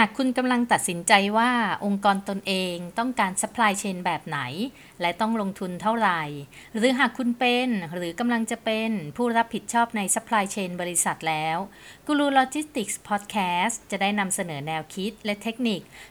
[0.00, 1.50] หากคุณกำลังตัดสินใจว่า
[1.84, 4.38] องค์กรตนเองต้องการ supply chain แบบไหน
[5.00, 6.22] และต้องลงทุนเท่าไหร่
[6.74, 11.56] หรือหากคุณเป็นหรือกำลังจะเป็นผู้รับผิดชอบใน supply chain บริษัทแล้ว
[12.06, 15.80] Guru Logistics Podcast จะได้นำเสนอแนวคิดและเทคนิค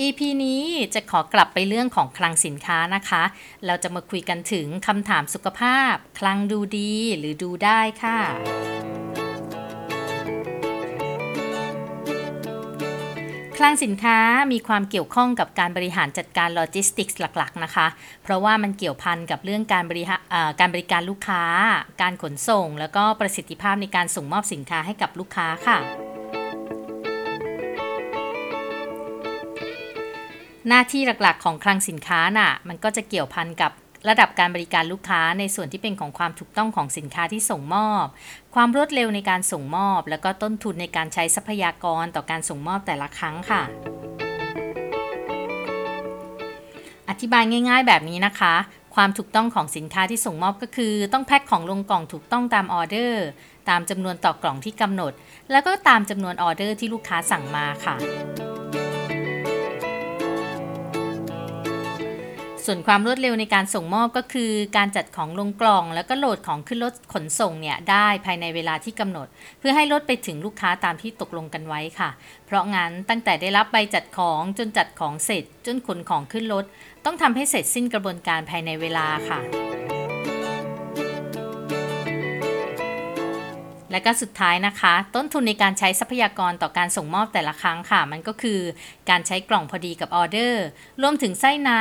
[0.00, 0.62] EP นี้
[0.94, 3.22] จะขอกลับไปเรื่องของคลังสินค้านะคะ
[3.66, 8.18] เราจะมาคุยกันถึงคำถามสุขภาพ คลังดูดีหรือดูได้ค่ะ
[13.58, 14.18] คลังสินค้า
[14.52, 17.86] มีความเกี่ยวข้องกับการบริหารจัดการโลจิสติกส์หลักๆนะคะ
[18.22, 20.20] เพราะว่ามันเกี่ยวพันกับเรื่องการบริหาร
[20.60, 21.42] การบริการลูกค้า
[22.02, 25.78] การขนส่ง แล้วก็ประสิทธิภาพในการส่งมอบสินค้าให้กับลูกค้าค่ะ
[30.68, 33.72] หน้าที่หลักๆ ของคลังสินค้าน่ะ มันก็จะเกี่ยวพันกับ
[34.08, 38.04] ระดับการบริการลูกค้าในส่วนที่เป็นของความถูกต้องของสินค้าที่ส่งมอบ
[38.54, 43.62] ความรวดเร็วในการส่งมอบ แล้วก็ต้นทุนในการใช้ทรัพยากรต่อการส่งมอบแต่ละครั้งค่ะ
[47.08, 48.54] อธิบายง่าย ๆ แบบนี้นะคะ
[48.94, 53.24] ความถูกต้องของสินค้าที่ส่งมอบก็คือ ต้องแพ็คของลงกล่องถูกต้องตามออเดอร์
[53.68, 55.12] ตามจำนวนต่อกล่องที่กำหนด
[55.50, 57.96] แล้วก็ตามจำนวนออเดอร์ที่ลูกค้าสั่งมาค่ะ
[62.70, 69.26] ส่วนความรวดเร็วในการส่งมอบก็คือ การจัดของลงกล่อง แล้วก็โหลดของขึ้นรถขนส่งเนี่ยได้ภายในเวลาที่กำหนด
[69.58, 72.10] เพื่อให้รถไปถึงลูกค้าตามที่ตกลงกันไว้ค่ะ
[72.46, 76.64] เพราะงั้นตั้งแต่ได้รับใบจัดของจนจัดของเสร็จ จนขนของขึ้นรถ
[77.04, 79.40] ต้องทำให้เสร็จสิ้นกระบวนการภายในเวลาค่ะ
[83.92, 88.60] และก็สุดท้ายนะคะ ต้นทุนในการใช้ทรัพยากรต่อการส่งมอบแต่ละครั้งค่ะ มันก็คือ
[89.10, 90.64] การใช้กล่องพอดีกับออเดอร์
[91.02, 91.72] รวมถึงไส้ใน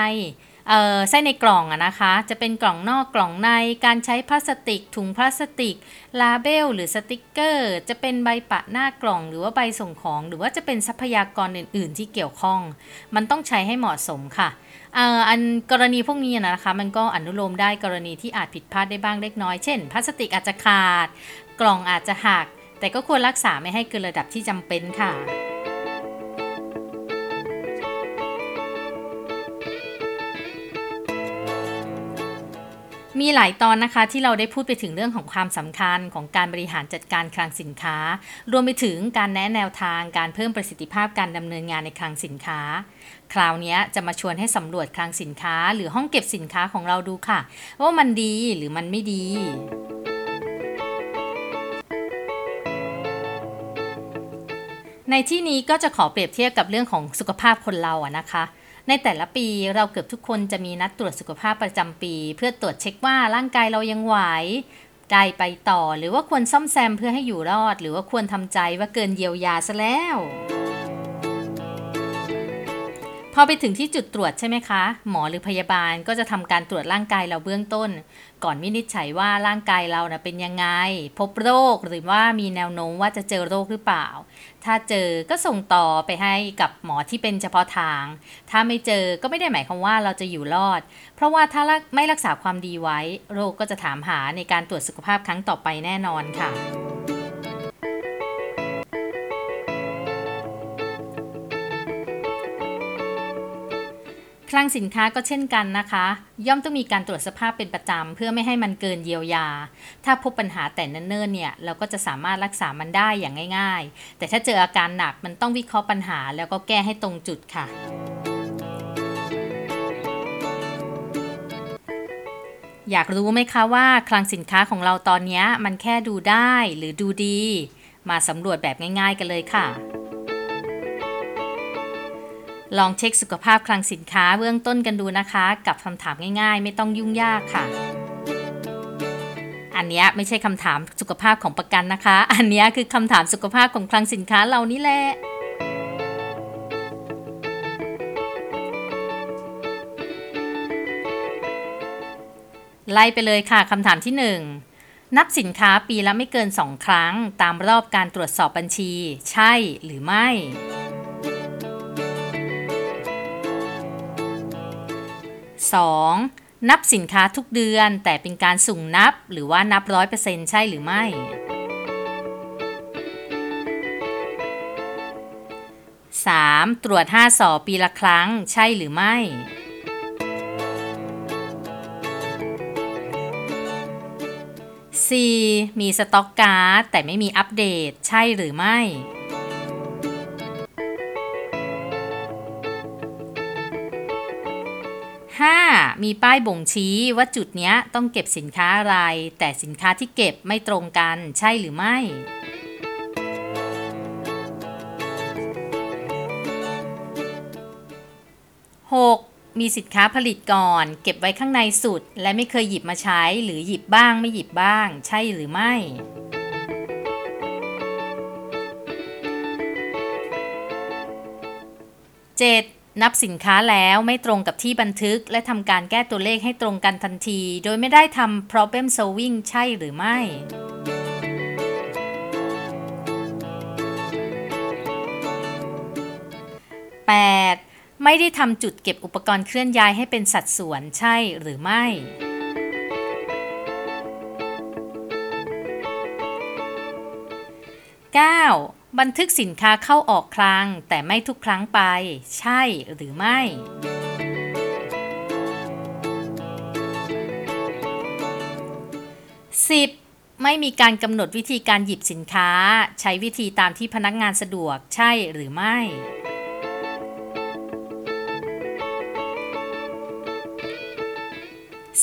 [1.10, 3.50] ไส้ในกล่องอะนะคะ จะเป็นกล่องนอกกล่องใน
[3.86, 5.76] การใช้พลาสติก ถุงพลาสติก
[6.20, 12.60] label หรือสติกเกอร์ จะเป็นใบปะหน้ากล่อง หรือว่าใบส่งของ หรือว่าจะเป็นทรัพยากรอื่น ๆ ที่เกี่ยวข้อง
[13.16, 14.50] มันต้องใช้ให้เหมาะสมค่ะ
[15.30, 15.42] อัน
[15.72, 21.08] กรณีพวกนี้นะคะมันก็อนุโลมได้กรณีที่อาจผิดพลาดได้บ้างเล็กน้อย เช่นพลาสติกอาจจะขาด
[21.60, 22.46] กล่องอาจจะหัก
[22.80, 25.47] แต่ก็ควรรักษาไม่ให้เกินระดับที่จำเป็นค่ะ
[33.20, 37.98] มีหลายตอนนะคะที่เราได้พูดไปถึงเรื่องของความสำคัญของการบริหารจัดการคลังสินค้า
[38.52, 42.60] รวมไปถึงการแนะแนวทางการเพิ่มประสิทธิภาพการดำเนินงานในคลังสินค้า
[43.34, 47.40] คราวนี้จะมาชวนให้สำรวจคลังสินค้า หรือห้องเก็บสินค้าของเราดูค่ะ
[47.82, 49.26] ว่ามันดีหรือมันไม่ดี
[55.12, 58.44] ในที่นี้ก็จะขอเปรียบเทียบกับเรื่องของสุขภาพคนเราอะนะคะ
[58.88, 64.18] ในแต่ละปีเราเกือบทุกคนจะมีนัดตรวจสุขภาพประจำปี เพื่อตรวจเช็คว่าร่างกายเรายังไหว
[65.12, 70.18] ได้ไปต่อหรือว่าควรซ่อมแซมเพื่อให้อยู่รอด หรือว่าควรทำใจว่าเกินเยียวยาซะแล้ว
[73.40, 77.90] พอไปถึงที่จุดตรวจใช่ไหมคะ หมอหรือพยาบาลก็จะทำการตรวจร่างกายเราเบื้องต้น
[78.44, 80.66] ก่อนวินิจฉัยว่าร่างกายเรานะเป็นยังไง
[81.20, 84.08] พบโรคหรือว่ามีแนวโน้มว่าจะเจอโรคหรือเปล่า
[84.64, 88.04] ถ้าเจอก็ส่งต่อไปให้กับหมอที่เป็นเฉพาะทาง
[88.50, 90.82] ถ้าไม่เจอก็ไม่ได้หมายความว่าเราจะอยู่รอด
[91.16, 91.62] เพราะว่าถ้า
[91.96, 93.00] ไม่รักษาความดีไว้
[93.34, 96.87] โรคก็จะถามหาในการตรวจสุขภาพครั้งต่อไปแน่นอนค่ะ
[104.58, 106.06] ลังสินค้าก็เช่นกันนะคะ
[106.48, 109.48] ย่อมต้องมีการตรวจสภาพเป็นประจำเพื่อไม่ให้มันเกินเยียวยา
[110.06, 117.66] ถ้าพบปัญหาแต่เนิ่นๆเนี่ยเราก็จะสามารถรักษามันได้อย่างง่ายๆ แต่ถ้าเจออาการหนักมันต้องวิเคราะห์ปัญหาแล้วก็แก้ให้ตรงจุดค่ะ
[122.92, 127.40] อยากรู้ไหมคะว่าคลังสินค้าของเราตอนนี้มันแค่ดูได้หรือดูดี
[128.10, 129.68] มาสำรวจแบบง่ายๆกันเลยค่ะ
[132.78, 137.66] ลองเช็คสุขภาพคลังสินค้าเบื้องต้นกันดูนะคะ กับคำถามง่ายๆ ไม่ต้องยุ่งยากค่ะ
[139.76, 145.02] อันนี้ไม่ใช่คำถามสุขภาพของประกันนะคะ อันนี้คือคำถามสุขภาพของคลังสินค้าเรานี่แหละ
[152.94, 154.14] ไล่ไปเลยค่ะคำถามที่
[154.70, 158.92] 1 นับสินค้าปีละไม่เกิน 2 ครั้ง ตามรอบการตรวจสอบบัญชี
[159.32, 159.54] ใช่
[159.84, 160.28] หรือไม่
[166.14, 166.70] 2.
[166.70, 169.84] นับสินค้าทุกเดือน แต่เป็นการสุ่มนับ หรือว่านับ
[170.18, 171.04] 100%ใช่หรือไม่
[176.14, 176.84] 3.
[176.84, 179.16] ตรวจ 5 สอปีละครั้ง ใช่หรือไม่
[185.08, 185.80] 4.
[185.80, 188.80] มีสต็อกการ์ดแต่ไม่มีอัปเดต ใช่หรือไม่
[196.04, 198.98] มีป้ายบ่งชี้ว่าจุดนี้ต้องเก็บสินค้าอะไร
[199.40, 201.98] แต่สินค้าที่เก็บไม่ตรงกันใช่หรือไม่
[209.02, 209.60] 6.
[209.60, 215.74] มีสินค้าผลิตก่อน เก็บไว้ข้างในสุด และไม่เคยหยิบมาใช้หรือหยิบบ้างไม่หยิบบ้าง ใช่หรือไม่
[222.68, 222.77] 7.
[223.02, 230.18] นับสินค้าแล้วไม่ตรงกับที่บันทึก และทำการแก้ตัวเลขให้ตรงกันทันที โดยไม่ได้ทำ problem solving ใช่หรือไม่
[237.08, 238.04] 8.
[238.04, 241.84] ไม่ได้ทำจุดเก็บอุปกรณ์เคลื่อนย้ายให้เป็นสัดส่วนใช่หรือไม่
[248.18, 248.77] 9.
[249.00, 251.80] บันทึกสินค้าเข้าออกคลัง แต่ไม่ทุกครั้งไป
[252.40, 252.62] ใช่
[252.96, 253.40] หรือไม่
[259.88, 260.44] 10.
[260.44, 262.50] ไม่มีการกำหนดวิธีการหยิบสินค้า
[263.00, 265.78] ใช้วิธีตามที่พนักงานสะดวก ใช่หรือไม่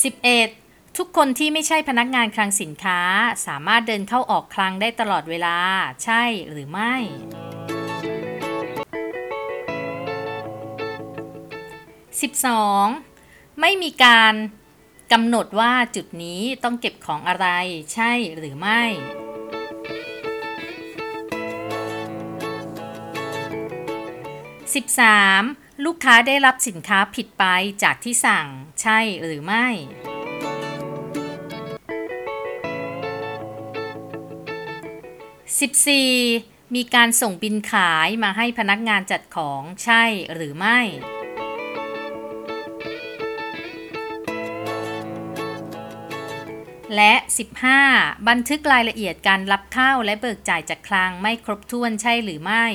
[0.01, 0.64] 11.
[0.99, 2.99] ทุกคนที่ไม่ใช่พนักงานคลังสินค้า
[3.47, 5.57] สามารถเดินเข้าออกคลังได้ตลอดเวลา
[6.03, 6.95] ใช่หรือไม่
[12.67, 13.59] 12.
[13.61, 14.33] ไม่มีการ
[15.11, 17.47] กำหนดว่าจุดนี้ต้องเก็บของอะไร
[17.93, 18.81] ใช่หรือไม่
[25.13, 25.85] 13.
[25.85, 27.45] ลูกค้าได้รับสินค้าผิดไป
[27.83, 28.47] จากที่สั่ง
[28.81, 29.67] ใช่หรือไม่
[35.63, 36.75] 14.
[36.75, 40.03] มีการส่งบินขายมาให้พนักงานจัดของใช่
[40.33, 40.79] หรือไม่
[46.95, 47.13] และ
[47.71, 48.27] 15.
[48.29, 52.65] บันทึกรายละเอียดการรับเข้าและเบิกจ่ายจากคลังไม่ครบถ้วนใช่หรือไม่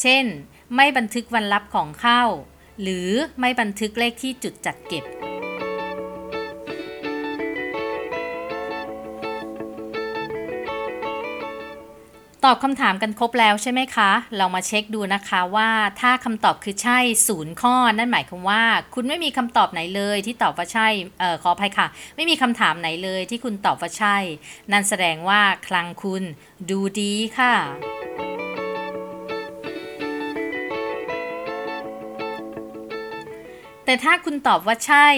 [0.00, 0.24] เช่น
[0.74, 2.22] ไม่บันทึกวันรับของเข้า
[2.82, 3.08] หรือ
[3.40, 5.04] ไม่บันทึกเลขที่จุดจัดเก็บ
[12.48, 15.70] ตอบคำถามกันครบแล้วใช่ไหมคะ เรามาเช็คดูนะคะว่า
[16.00, 16.98] ถ้าคำตอบคือใช่
[17.28, 18.62] ศูนย์ข้อ นั่นหมายความว่า
[18.94, 20.88] คุณไม่มีคำตอบไหนเลยที่ตอบว่าใช่
[21.20, 21.86] เออขออภัยค่ะ
[22.16, 24.16] ไม่มีคำถามไหนเลยที่คุณตอบว่าใช่
[24.72, 26.22] นั่นแสดงว่าคลังคุณ
[26.70, 27.54] ดูดีค่ะ
[33.84, 35.08] แต่ถ้าคุณตอบว่าใช่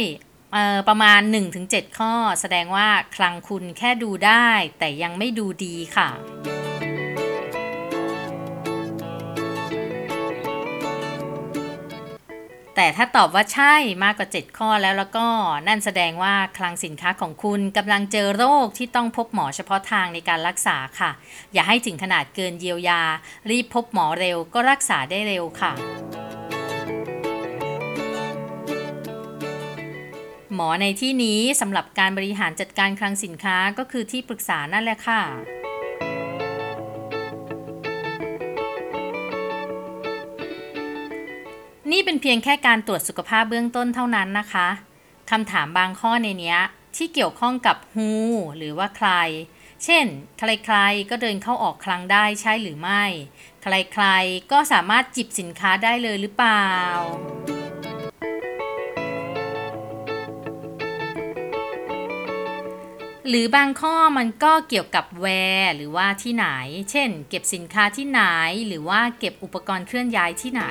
[0.88, 1.20] ประมาณ
[1.58, 6.11] 1-7 ข้อ แสดงว่าคลังคุณแค่ดูได้ แต่ยังไม่ดูดีค่ะ
[12.76, 15.26] แต่ถ้าตอบว่าใช่มากกว่า 7 ข้อแล้วแล้วก็
[15.68, 21.11] นั่นแสดงว่าคลังสินค้าของคุณกำลังเจอโรคที่ต้องพบหมอเฉพาะทางในการรักษาค่ะ
[21.52, 23.02] อย่าให้ถึงขนาดเกินเยียวยา
[23.50, 25.73] รีบพบหมอเร็วก็รักษาได้เร็วค่ะ
[30.54, 35.23] หมอในที่นี้สำหรับการบริหารจัดการคลังสินค้าก็คือที่ปรึกษานั่นแหละค่ะ
[41.99, 44.69] นี่เป็นเพียงแค่การตรวจสุขภาพเบื้องต้นเท่านั้นนะคะ
[45.31, 46.59] คำถามบางข้อในเนี้ย
[46.97, 48.11] ที่เกี่ยวข้องกับ who
[48.57, 49.11] หรือว่าใคร
[49.85, 50.07] เช่น
[50.38, 53.05] ใครๆ ก็เดินเข้าออกคลังได้ใช่หรือไม่
[53.62, 56.71] ใครๆ ก็สามารถจิบสินค้าได้เลยหรือเปล่า
[63.29, 66.47] หรือบางข้อมันก็เกี่ยวกับ where หรือว่าที่ไหน
[66.91, 68.23] เช่น เก็บสินค้าที่ไหน
[68.67, 70.65] หรือว่าเก็บอุปกรณ์เคลื่อนย้ายที่ไหน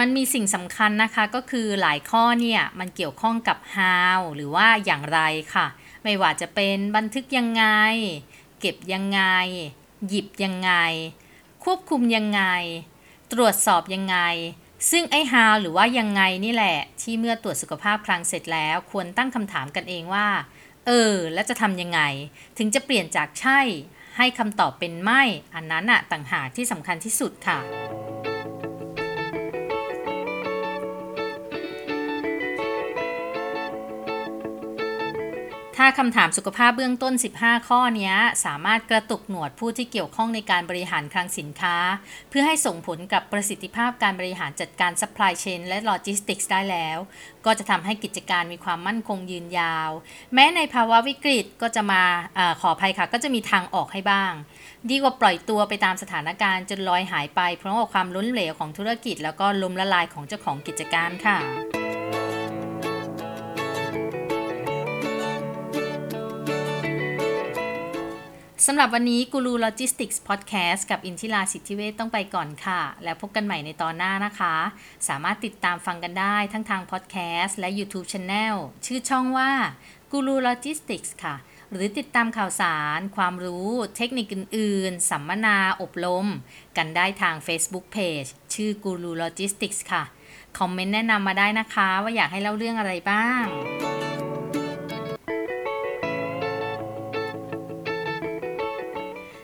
[0.00, 5.20] มันมีสิ่งสำคัญนะคะก็คือหลายข้อเนี่ยมันเกี่ยวข้องกับ how หรือว่าอย่างไร
[5.54, 5.66] ค่ะ
[6.02, 7.64] ไม่ว่าจะเป็นบันทึกยังไง
[8.60, 9.22] เก็บยังไง
[10.08, 10.72] หยิบยังไง
[11.64, 12.42] ควบคุมยังไง
[13.32, 14.18] ตรวจสอบยังไง
[14.90, 20.28] ซึ่งไอ้ how หรือว่ายังไงนี่แหละ ที่เมื่อตรวจสุขภาพคลังเสร็จแล้ว ควรตั้งคำถามกันเองว่า
[20.86, 22.00] เออ แล้วจะทำยังไง
[22.58, 23.60] ถึงจะเปลี่ยนจากใช่
[24.16, 25.22] ให้คำตอบเป็นไม่
[25.54, 27.58] อันนั้นอะต่างหากที่สำคัญที่สุดค่ะ
[35.84, 38.12] ถ้าคำถามสุขภาพเบื้องต้น 15 ข้อนี้
[38.44, 41.76] สามารถกระตุกหนวดผู้ที่เกี่ยวข้องในการบริหารคลังสินค้า
[42.30, 46.98] เพื่อให้ส่งผลกับประสิทธิภาพการบริหารจัดการ supply chain และ logistics ได้แล้ว
[47.44, 49.90] ก็จะทำให้กิจการมีความมั่นคงยืนยาว
[50.34, 52.02] แม้ในภาวะวิกฤตก็จะมา
[52.38, 54.32] อขออภัยค่ะ ก็จะมีทางออกให้บ้าง
[54.88, 61.81] ดีกว่าปล่อยตัวไปตามสถานการณ์จนลอยหายไป เพราะว่าความล้มเหลวของธุรกิจ แล้วก็ล้มละลายของเจ้าของกิจการค่ะ
[68.66, 74.54] สำหรับวันนี้กูรูโลจิสติกส์พอดแคสต์กับอินทิราสิทธิเวชต้องไปก่อนค่ะ แล้วพบกันใหม่ในตอนหน้านะคะ
[75.08, 78.54] สามารถติดตามฟังกันได้ทั้งทางพอดแคสต์และ YouTube Channel
[78.86, 79.50] ชื่อช่องว่า
[80.12, 81.34] กูรูโลจิสติกส์ค่ะ
[81.70, 86.26] หรือติดตามข่าวสาร ความรู้ เทคนิคอื่น ๆ สัมมนา อบรม
[86.76, 90.02] กันได้ทาง Facebook Page ชื่อกูรูโลจิสติกส์ค่ะ
[90.58, 93.44] คอมเมนต์แนะนำมาได้นะคะ ว่าอยากให้เล่าเรื่องอะไรบ้าง